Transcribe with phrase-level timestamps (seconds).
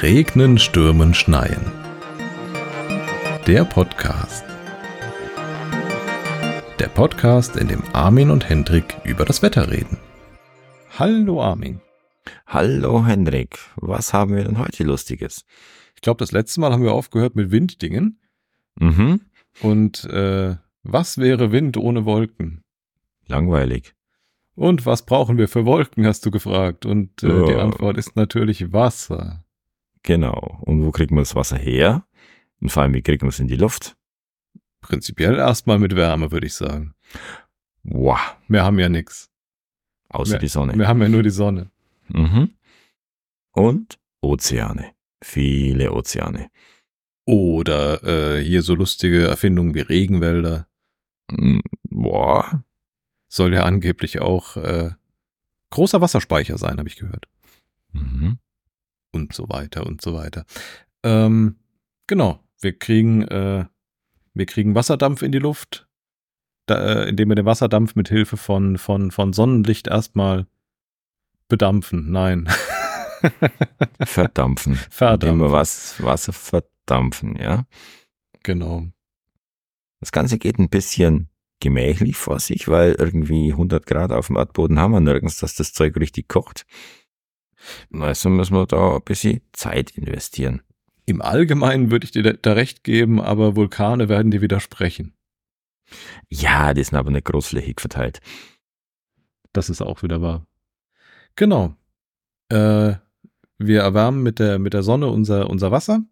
[0.00, 1.60] Regnen, Stürmen, Schneien.
[3.46, 4.44] Der Podcast.
[6.78, 9.98] Der Podcast, in dem Armin und Hendrik über das Wetter reden.
[10.98, 11.82] Hallo Armin.
[12.46, 15.44] Hallo Hendrik, was haben wir denn heute Lustiges?
[15.98, 18.20] Ich glaube, das letzte Mal haben wir aufgehört mit Winddingen.
[18.78, 19.20] Mhm.
[19.62, 22.62] Und äh, was wäre Wind ohne Wolken?
[23.26, 23.96] Langweilig.
[24.54, 26.86] Und was brauchen wir für Wolken, hast du gefragt.
[26.86, 27.46] Und äh, Ja.
[27.46, 29.44] die Antwort ist natürlich Wasser.
[30.04, 30.60] Genau.
[30.60, 32.06] Und wo kriegt man das Wasser her?
[32.60, 33.96] Und vor allem, wie kriegt man es in die Luft?
[34.80, 36.94] Prinzipiell erstmal mit Wärme, würde ich sagen.
[37.82, 38.36] Wow.
[38.46, 39.30] Wir haben ja nichts.
[40.10, 40.74] Außer Wir- die Sonne.
[40.78, 41.72] Wir haben ja nur die Sonne.
[42.06, 42.52] Mhm.
[43.50, 44.92] Und Ozeane.
[45.22, 46.50] Viele Ozeane.
[47.24, 50.66] Oder äh, hier so lustige Erfindungen wie Regenwälder.
[51.30, 51.60] Mm,
[51.90, 52.64] Boah.
[53.28, 54.92] Soll ja angeblich auch äh,
[55.70, 57.26] großer Wasserspeicher sein, habe ich gehört.
[57.92, 58.38] Mhm.
[59.12, 60.46] Und so weiter und so weiter.
[61.02, 61.56] Ähm,
[62.06, 63.66] genau, wir kriegen, äh,
[64.34, 65.88] wir kriegen Wasserdampf in die Luft,
[66.66, 70.46] da, äh, indem wir den Wasserdampf mit Hilfe von, von, von Sonnenlicht erstmal
[71.48, 72.10] bedampfen.
[72.10, 72.48] Nein.
[74.04, 74.72] Verdampfen.
[74.74, 75.40] Indem Verdampfen.
[75.40, 77.64] wir was, Wasser verdampfen, ja.
[78.42, 78.86] Genau.
[80.00, 81.28] Das Ganze geht ein bisschen
[81.60, 85.72] gemächlich vor sich, weil irgendwie 100 Grad auf dem Erdboden haben wir nirgends, dass das
[85.72, 86.66] Zeug richtig kocht.
[87.92, 90.62] Also müssen wir da ein bisschen Zeit investieren.
[91.06, 95.14] Im Allgemeinen würde ich dir da- da recht geben, aber Vulkane werden dir widersprechen.
[96.28, 98.20] Ja, die sind aber nicht großflächig verteilt.
[99.52, 100.46] Das ist auch wieder wahr.
[101.34, 101.74] Genau.
[102.50, 102.94] Äh,
[103.58, 106.02] wir erwärmen mit der, mit der Sonne unser, unser Wasser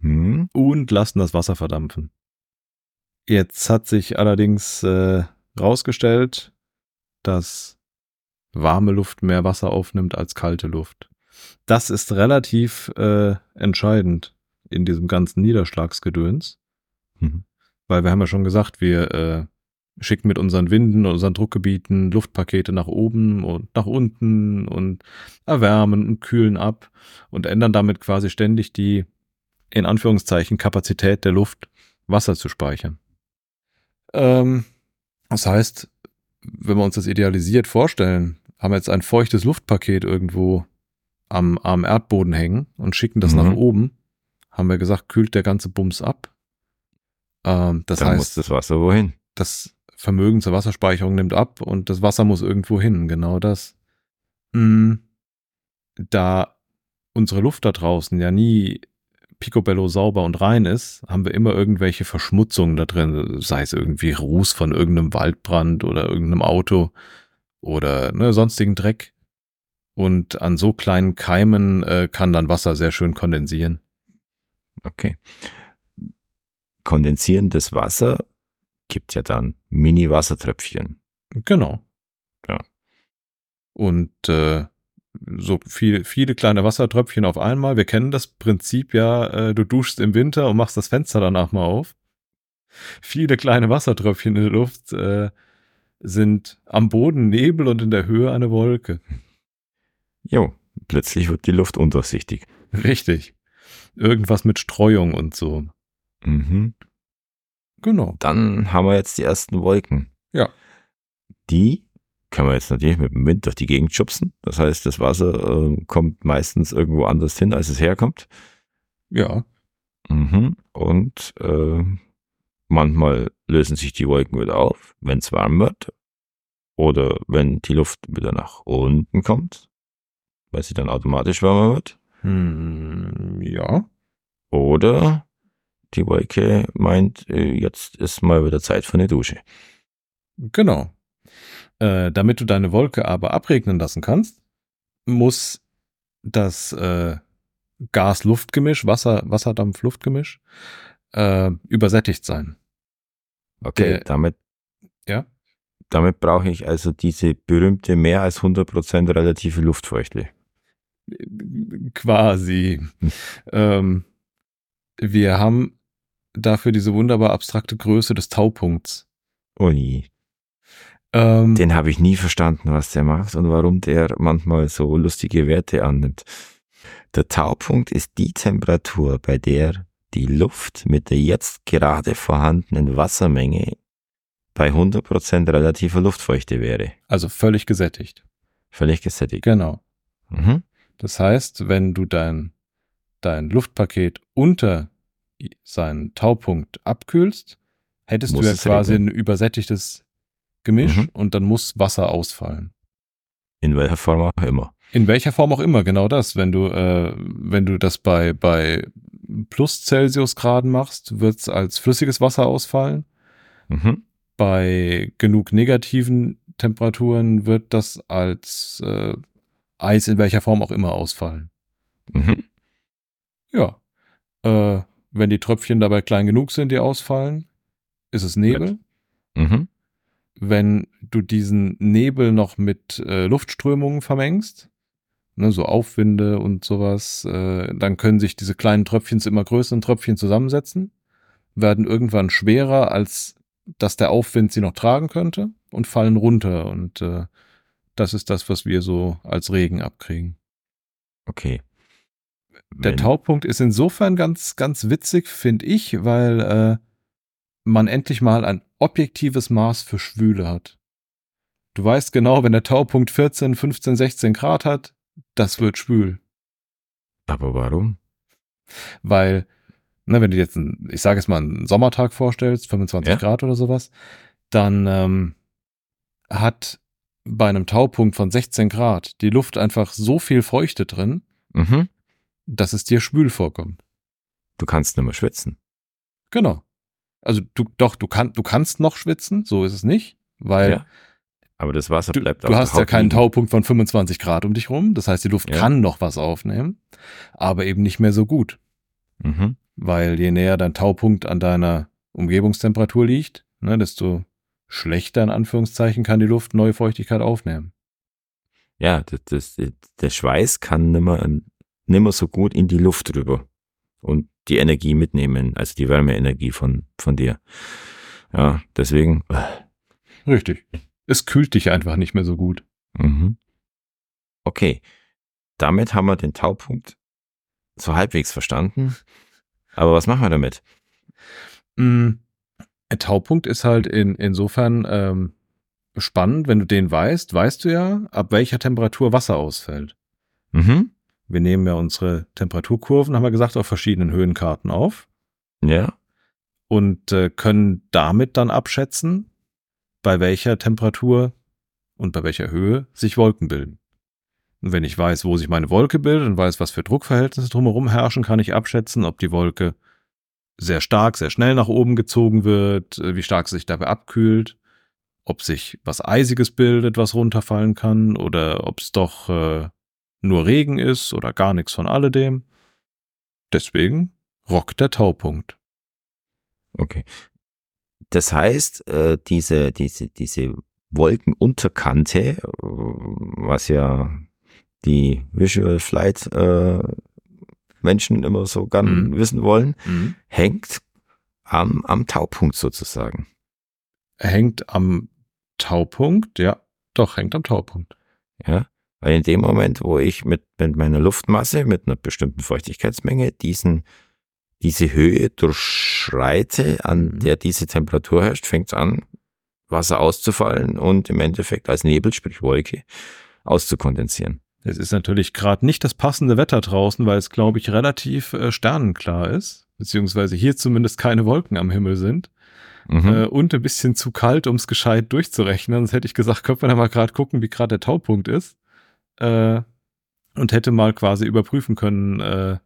[0.00, 0.48] Hm?
[0.52, 2.10] und lassen das Wasser verdampfen.
[3.28, 5.24] Jetzt hat sich allerdings äh,
[5.58, 6.52] rausgestellt,
[7.22, 7.78] dass
[8.52, 11.08] warme Luft mehr Wasser aufnimmt als kalte Luft.
[11.66, 14.36] Das ist relativ äh, entscheidend
[14.70, 16.58] in diesem ganzen Niederschlagsgedöns,
[17.20, 17.44] Mhm.
[17.88, 19.46] weil wir haben ja schon gesagt, wir äh,
[20.00, 25.02] schicken mit unseren Winden und unseren Druckgebieten Luftpakete nach oben und nach unten und
[25.46, 26.90] erwärmen und kühlen ab
[27.30, 29.04] und ändern damit quasi ständig die
[29.70, 31.68] in Anführungszeichen Kapazität der Luft,
[32.06, 32.98] Wasser zu speichern.
[34.12, 34.64] Ähm,
[35.28, 35.88] das heißt,
[36.42, 40.64] wenn wir uns das idealisiert vorstellen, haben wir jetzt ein feuchtes Luftpaket irgendwo
[41.28, 43.38] am, am Erdboden hängen und schicken das Mhm.
[43.38, 43.90] nach oben,
[44.50, 46.32] haben wir gesagt, kühlt der ganze Bums ab.
[47.44, 49.14] Ähm, das Dann muss heißt, das Wasser wohin?
[49.34, 53.08] das Vermögen zur Wasserspeicherung nimmt ab und das Wasser muss irgendwo hin.
[53.08, 53.74] Genau das.
[54.52, 54.94] Mm,
[56.10, 56.56] Da
[57.14, 58.80] unsere Luft da draußen ja nie
[59.38, 64.12] picobello sauber und rein ist, haben wir immer irgendwelche Verschmutzungen da drin, sei es irgendwie
[64.12, 66.92] Ruß von irgendeinem Waldbrand oder irgendeinem Auto
[67.60, 69.12] oder ne, sonstigen Dreck.
[69.94, 73.80] Und an so kleinen Keimen äh, kann dann Wasser sehr schön kondensieren.
[74.82, 75.16] Okay.
[76.82, 78.18] Kondensierendes Wasser
[78.88, 81.00] gibt ja dann Mini-Wassertröpfchen.
[81.44, 81.80] Genau.
[82.48, 82.58] Ja.
[83.72, 84.64] Und äh,
[85.36, 87.76] so viel, viele kleine Wassertröpfchen auf einmal.
[87.76, 91.52] Wir kennen das Prinzip ja, äh, du duschst im Winter und machst das Fenster danach
[91.52, 91.94] mal auf.
[93.02, 95.30] Viele kleine Wassertröpfchen in der Luft äh,
[96.00, 99.00] sind am Boden Nebel und in der Höhe eine Wolke.
[100.22, 100.54] Jo,
[100.88, 102.46] plötzlich wird die Luft undurchsichtig.
[102.72, 103.34] Richtig.
[103.96, 105.66] Irgendwas mit Streuung und so.
[106.24, 106.74] Mhm.
[107.84, 108.16] Genau.
[108.18, 110.10] Dann haben wir jetzt die ersten Wolken.
[110.32, 110.48] Ja.
[111.50, 111.84] Die
[112.30, 114.32] können wir jetzt natürlich mit dem Wind durch die Gegend schubsen.
[114.40, 118.26] Das heißt, das Wasser äh, kommt meistens irgendwo anders hin, als es herkommt.
[119.10, 119.44] Ja.
[120.08, 120.56] Mhm.
[120.72, 121.84] Und äh,
[122.68, 125.92] manchmal lösen sich die Wolken wieder auf, wenn es warm wird.
[126.76, 129.68] Oder wenn die Luft wieder nach unten kommt,
[130.52, 131.98] weil sie dann automatisch wärmer wird.
[132.22, 133.84] Hm, ja.
[134.50, 135.26] Oder
[135.96, 139.38] die Wolke meint, äh, jetzt ist mal wieder Zeit für eine Dusche.
[140.38, 140.92] Genau.
[141.78, 144.40] Äh, damit du deine Wolke aber abregnen lassen kannst,
[145.06, 145.60] muss
[146.22, 147.16] das äh,
[147.92, 150.40] Gas-Luft-Gemisch, Wasser, Wasserdampf-Luftgemisch
[151.12, 152.56] äh, übersättigt sein.
[153.62, 154.36] Okay, Der- damit,
[155.08, 155.26] Ja?
[155.90, 160.28] damit brauche ich also diese berühmte mehr als 100% relative Luftfeuchte.
[161.94, 162.80] Quasi.
[163.00, 163.12] Hm.
[163.52, 164.04] ähm,
[165.00, 165.73] wir haben
[166.34, 169.06] dafür diese wunderbar abstrakte Größe des Taupunkts.
[169.58, 170.06] Ui,
[171.12, 175.46] Ähm, den habe ich nie verstanden, was der macht und warum der manchmal so lustige
[175.46, 176.24] Werte annimmt.
[177.14, 183.76] Der Taupunkt ist die Temperatur, bei der die Luft mit der jetzt gerade vorhandenen Wassermenge
[184.54, 186.92] bei 100% relativer Luftfeuchte wäre.
[187.08, 188.24] Also völlig gesättigt.
[188.70, 189.42] Völlig gesättigt.
[189.42, 189.80] Genau.
[190.28, 190.62] Mhm.
[190.98, 192.52] Das heißt, wenn du dein,
[193.20, 194.90] dein Luftpaket unter
[195.62, 197.58] seinen Taupunkt abkühlst,
[198.06, 199.08] hättest Muss du ja quasi regnen.
[199.10, 200.04] ein übersättigtes
[200.64, 201.10] Gemisch Mhm.
[201.12, 202.72] und dann muss Wasser ausfallen.
[203.60, 204.74] In welcher Form auch immer.
[204.92, 206.36] In welcher Form auch immer, genau das.
[206.36, 208.86] Wenn du, äh, wenn du das bei, bei
[209.50, 213.04] plus Celsius-Graden machst, wird es als flüssiges Wasser ausfallen.
[213.68, 214.04] Mhm.
[214.36, 219.14] Bei genug negativen Temperaturen wird das als äh,
[219.78, 221.50] Eis in welcher Form auch immer ausfallen.
[222.12, 222.44] Mhm.
[223.52, 223.80] Ja.
[224.42, 224.82] Äh,
[225.14, 227.46] wenn die Tröpfchen dabei klein genug sind, die ausfallen,
[228.10, 228.78] ist es Nebel.
[229.34, 229.68] Mhm.
[230.38, 234.68] Wenn du diesen Nebel noch mit äh, Luftströmungen vermengst,
[235.36, 239.80] ne, so Aufwinde und sowas, äh, dann können sich diese kleinen Tröpfchen zu immer größeren
[239.80, 240.90] Tröpfchen zusammensetzen,
[241.54, 243.36] werden irgendwann schwerer, als
[243.78, 246.66] dass der Aufwind sie noch tragen könnte und fallen runter.
[246.66, 247.26] Und äh,
[247.94, 250.36] das ist das, was wir so als Regen abkriegen.
[251.26, 251.60] Okay.
[252.74, 256.76] Der Taupunkt ist insofern ganz, ganz witzig, finde ich, weil äh,
[257.64, 260.78] man endlich mal ein objektives Maß für Schwüle hat.
[261.74, 264.94] Du weißt genau, wenn der Taupunkt 14, 15, 16 Grad hat,
[265.34, 266.20] das wird schwül.
[267.26, 267.98] Aber warum?
[269.02, 269.46] Weil,
[270.06, 273.16] ne, wenn du jetzt, einen, ich sage jetzt mal, einen Sommertag vorstellst, 25 Ja.
[273.16, 273.90] Grad oder sowas,
[274.50, 275.34] dann ähm,
[276.30, 276.80] hat
[277.24, 281.22] bei einem Taupunkt von 16 Grad die Luft einfach so viel Feuchte drin,
[281.54, 281.88] Mhm.
[282.46, 283.82] Dass es dir schwül vorkommt.
[284.58, 285.58] Du kannst nicht mehr schwitzen.
[286.30, 286.62] Genau.
[287.22, 290.86] Also du doch, du kannst, du kannst noch schwitzen, so ist es nicht, weil Ja.
[291.56, 293.10] Aber das Wasser du, bleibt du der hast ja keinen.
[293.10, 294.92] Taupunkt von 25 Grad um dich rum.
[294.94, 295.56] Das heißt, die Luft Ja.
[295.56, 296.80] kann noch was aufnehmen,
[297.32, 298.58] aber eben nicht mehr so gut,
[299.22, 299.56] Mhm.
[299.76, 304.24] weil je näher dein Taupunkt an deiner Umgebungstemperatur liegt, ne, desto
[304.66, 307.72] schlechter in Anführungszeichen kann die Luft neue Feuchtigkeit aufnehmen.
[308.78, 309.56] Ja, das, das,
[310.00, 311.22] der Schweiß kann nimmer,
[311.86, 313.46] nimmer so gut in die Luft rüber
[314.00, 317.40] und die Energie mitnehmen, also die Wärmeenergie von, von dir.
[318.32, 319.22] Ja, deswegen.
[320.26, 320.66] Richtig.
[321.06, 322.64] Es kühlt dich einfach nicht mehr so gut.
[322.98, 323.36] Mhm.
[324.44, 324.80] Okay,
[325.58, 326.96] damit haben wir den Taupunkt
[327.76, 328.94] so halbwegs verstanden.
[329.74, 330.62] Aber was machen wir damit?
[331.76, 332.10] Mm,
[332.88, 335.32] Ein Taupunkt ist halt in, insofern ähm,
[335.96, 339.96] spannend, wenn du den weißt, weißt du ja, ab welcher Temperatur Wasser ausfällt.
[340.52, 340.90] Mhm.
[341.28, 345.08] Wir nehmen ja unsere Temperaturkurven, haben wir gesagt, auf verschiedenen Höhenkarten auf
[345.62, 345.94] Ja.
[346.68, 349.30] und äh, können damit dann abschätzen,
[350.02, 351.32] bei welcher Temperatur
[351.96, 353.78] und bei welcher Höhe sich Wolken bilden.
[354.60, 357.88] Und wenn ich weiß, wo sich meine Wolke bildet und weiß, was für Druckverhältnisse drumherum
[357.88, 359.74] herrschen, kann ich abschätzen, ob die Wolke
[360.58, 364.56] sehr stark, sehr schnell nach oben gezogen wird, äh, wie stark sie sich dabei abkühlt,
[365.24, 369.68] ob sich was Eisiges bildet, was runterfallen kann, oder ob es doch äh,
[370.24, 372.44] nur Regen ist oder gar nichts von alledem.
[373.52, 374.12] Deswegen
[374.48, 375.58] rockt der Taupunkt.
[376.76, 377.04] Okay.
[378.10, 380.54] Das heißt, äh, diese, diese, diese
[380.90, 384.10] Wolkenunterkante, äh, was ja
[384.84, 386.82] die Visual Flight äh,
[387.80, 389.16] Menschen immer so gern Mhm.
[389.16, 390.14] wissen wollen, Mhm.
[390.28, 390.78] hängt
[391.44, 393.26] am, am Taupunkt sozusagen.
[394.18, 395.08] Hängt am
[395.58, 396.60] Taupunkt, ja,
[396.94, 397.96] doch, hängt am Taupunkt.
[398.46, 398.66] Ja,
[399.04, 403.84] weil in dem Moment, wo ich mit, mit meiner Luftmasse, mit einer bestimmten Feuchtigkeitsmenge diesen,
[404.62, 407.18] diese Höhe durchschreite, an Mhm.
[407.18, 409.02] der diese Temperatur herrscht, fängt es an,
[409.68, 412.82] Wasser auszufallen und im Endeffekt als Nebel, sprich Wolke,
[413.44, 414.40] auszukondensieren.
[414.62, 418.52] Es ist natürlich gerade nicht das passende Wetter draußen, weil es, glaube ich, relativ äh,
[418.52, 422.30] sternenklar ist, beziehungsweise hier zumindest keine Wolken am Himmel sind
[422.88, 423.08] Mhm.
[423.08, 425.80] äh, und ein bisschen zu kalt, um es gescheit durchzurechnen.
[425.80, 428.56] Sonst hätte ich gesagt, könnte man ja mal gerade gucken, wie gerade der Taupunkt ist
[429.18, 429.60] äh,
[430.36, 432.58] und hätte mal quasi überprüfen können, äh,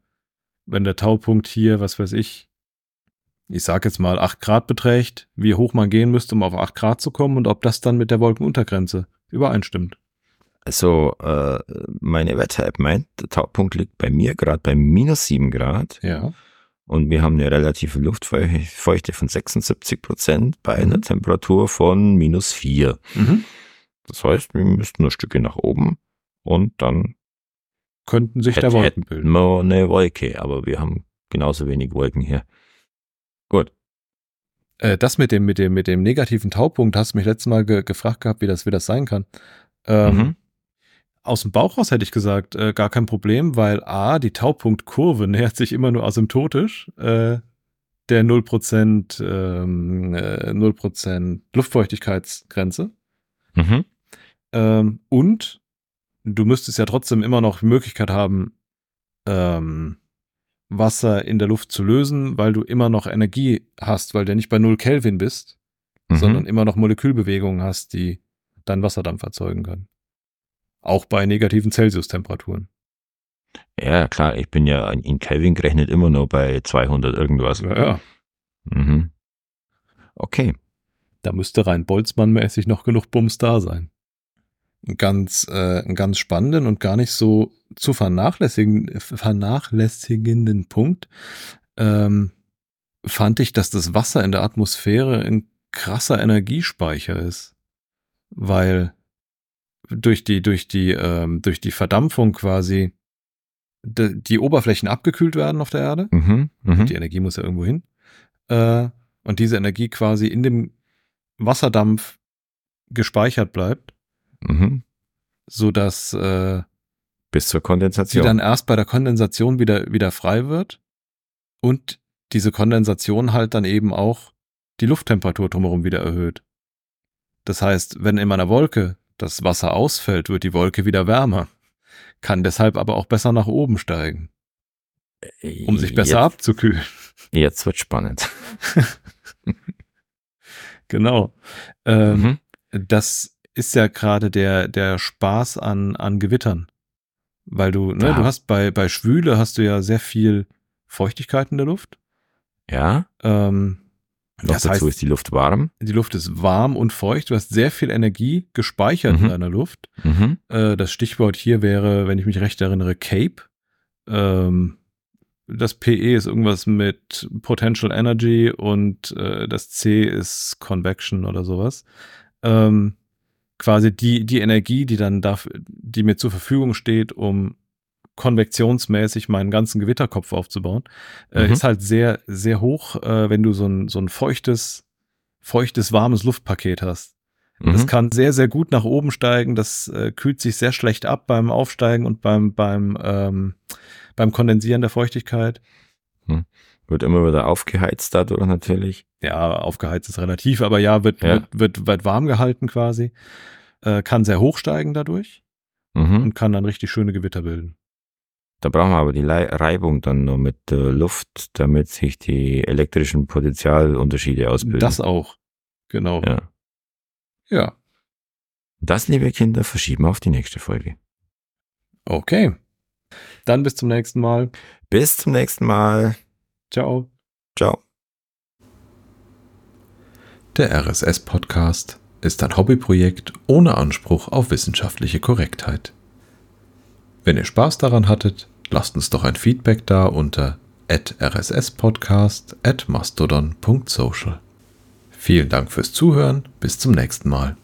[0.67, 2.49] wenn der Taupunkt hier, was weiß ich,
[3.49, 6.75] ich sag jetzt mal 8 Grad beträgt, wie hoch man gehen müsste, um auf 8
[6.75, 9.99] Grad zu kommen und ob das dann mit der Wolkenuntergrenze übereinstimmt.
[10.65, 11.59] Also äh,
[12.01, 16.33] meine Wetter-App meint, der Taupunkt liegt bei mir gerade bei minus 7 Grad Ja.
[16.87, 21.03] und wir haben eine relative Luftfeuchte von 76 Prozent bei einer Mhm.
[21.03, 22.99] Temperatur von minus 4.
[23.15, 23.45] Mhm.
[24.07, 25.97] Das heißt, wir müssten nur Stücke nach oben
[26.49, 27.15] und dann
[28.07, 29.31] Könnten sich Hätt- da Wolken bilden.
[29.31, 32.43] wir eine Wolke, aber wir haben genauso wenig Wolken hier.
[33.51, 33.71] Gut.
[34.79, 37.65] Äh, das mit dem, mit dem, mit dem negativen Taupunkt hast du mich letztes Mal
[37.67, 39.27] ge gefragt gehabt, wie das, wie das sein kann.
[39.87, 40.37] Ähm, Mhm.
[41.23, 45.27] aus dem Bauch raus hätte ich gesagt, äh, gar kein Problem, weil A, die Taupunktkurve
[45.53, 47.39] nähert sich immer nur asymptotisch äh,
[48.09, 52.91] der 0%, ähm, äh, 0% Luftfeuchtigkeitsgrenze.
[53.55, 53.85] Mhm.
[54.53, 55.61] Ähm, und
[56.29, 58.53] du müsstest ja trotzdem immer noch die Möglichkeit haben,
[59.27, 59.97] ähm,
[60.71, 64.49] Wasser in der Luft zu lösen, weil du immer noch Energie hast, weil du nicht
[64.49, 65.59] bei 0 Kelvin bist,
[66.11, 66.17] Mhm.
[66.17, 68.21] sondern immer noch Molekülbewegungen hast, die
[68.65, 69.89] dann Wasserdampf erzeugen können.
[70.81, 72.69] Auch bei negativen Celsius-Temperaturen.
[73.81, 77.61] Ja, klar, ich bin ja in Kelvin gerechnet immer nur bei 200 irgendwas.
[77.61, 78.01] Ja, ja.
[78.65, 79.11] Mhm.
[80.15, 80.55] Okay.
[81.23, 83.91] Da müsste rein Boltzmann-mäßig noch genug Bums da sein.
[84.97, 91.09] Ganz, äh, einen ganz spannenden und gar nicht so zu vernachlässigen, vernachlässigenden Punkt
[91.77, 92.33] ähm,
[93.05, 97.55] fand ich, dass das Wasser in der Atmosphäre ein krasser Energiespeicher ist.
[98.31, 98.95] Weil
[99.89, 102.93] durch die, durch die, ähm, durch die Verdampfung quasi
[103.83, 106.09] de, die Oberflächen abgekühlt werden auf der Erde.
[106.11, 106.51] Mhm.
[106.63, 106.87] Mhm.
[106.87, 107.83] Die Energie muss ja irgendwo hin.
[108.49, 108.89] Äh,
[109.25, 110.73] und diese Energie quasi in dem
[111.39, 112.19] Wasserdampf
[112.91, 113.95] gespeichert bleibt,
[114.41, 114.83] Mhm.
[115.47, 116.63] so dass äh,
[117.31, 118.25] Bis zur sie Kondensation.
[118.25, 120.81] dann erst bei der Kondensation wieder wieder frei wird
[121.61, 122.01] und
[122.33, 124.33] diese Kondensation halt dann eben auch
[124.81, 126.43] die Lufttemperatur drumherum wieder erhöht.
[127.45, 131.49] Das heißt, wenn in meiner Wolke das Wasser ausfällt, wird die Wolke wieder wärmer,
[132.21, 134.31] kann deshalb aber auch besser nach oben steigen,
[135.67, 136.83] um sich besser jetzt, abzukühlen.
[137.33, 138.29] Jetzt wird spannend.
[140.89, 141.35] Genau.
[141.85, 142.39] Ähm, Mhm.
[142.87, 146.69] das ist ja gerade der, der Spaß an, an Gewittern.
[147.45, 148.13] Weil du, ne, Ja.
[148.15, 150.47] du hast bei, bei Schwüle hast du ja sehr viel
[150.87, 151.99] Feuchtigkeit in der Luft.
[152.71, 153.07] Ja.
[153.23, 153.79] Ähm,
[154.43, 155.71] Noch das dazu heißt, ist die Luft warm.
[155.81, 157.31] die Luft ist warm und feucht.
[157.31, 159.29] Du hast sehr viel Energie gespeichert in Mhm.
[159.31, 159.89] deiner Luft.
[160.05, 160.39] Mhm.
[160.49, 163.43] Äh, das Stichwort hier wäre, wenn ich mich recht erinnere, Cape.
[164.07, 164.77] Ähm,
[165.47, 171.85] das PE ist irgendwas mit Potential Energy und äh, das C ist Convection oder sowas.
[172.43, 172.97] Ähm,
[173.59, 177.57] quasi die, die Energie, die dann dafür, die mir zur Verfügung steht, um
[178.17, 180.85] konvektionsmäßig meinen ganzen Gewitterkopf aufzubauen,
[181.31, 181.53] äh, Mhm.
[181.53, 184.85] ist halt sehr, sehr hoch, äh, wenn du so ein, so ein feuchtes,
[185.41, 187.15] feuchtes, warmes Luftpaket hast.
[187.61, 187.87] Das Mhm.
[187.87, 189.57] kann sehr, sehr gut nach oben steigen.
[189.57, 193.55] Das äh, kühlt sich sehr schlecht ab beim Aufsteigen und beim, beim, ähm,
[194.15, 195.61] beim Kondensieren der Feuchtigkeit.
[196.87, 199.07] Wird immer wieder aufgeheizt dadurch natürlich.
[199.21, 201.35] Ja, aufgeheizt ist relativ, aber ja, wird, Ja.
[201.35, 203.13] Wird, wird, wird warm gehalten quasi.
[203.83, 205.43] Äh, kann sehr hoch steigen dadurch
[205.95, 206.23] Mhm.
[206.23, 207.77] und kann dann richtig schöne Gewitter bilden.
[208.61, 213.27] Da brauchen wir aber die Reibung dann nur mit der Luft, damit sich die elektrischen
[213.27, 214.81] Potentialunterschiede ausbilden.
[214.81, 215.37] Das auch.
[215.89, 216.23] Genau.
[216.23, 216.43] ja.
[217.49, 217.73] ja.
[218.81, 220.97] Das, liebe Kinder, verschieben wir auf die nächste Folge.
[222.05, 222.55] Okay.
[223.45, 224.51] Dann bis zum nächsten Mal.
[224.91, 226.17] Bis zum nächsten Mal.
[226.71, 227.11] Ciao.
[227.57, 227.88] Ciao.
[230.59, 235.93] Der RSS-Podcast ist ein Hobbyprojekt ohne Anspruch auf wissenschaftliche Korrektheit.
[237.23, 244.41] Wenn ihr Spaß daran hattet, lasst uns doch ein Feedback da unter rsspodcast at mastodon.social.
[245.13, 247.57] Vielen Dank fürs Zuhören, bis zum nächsten Mal.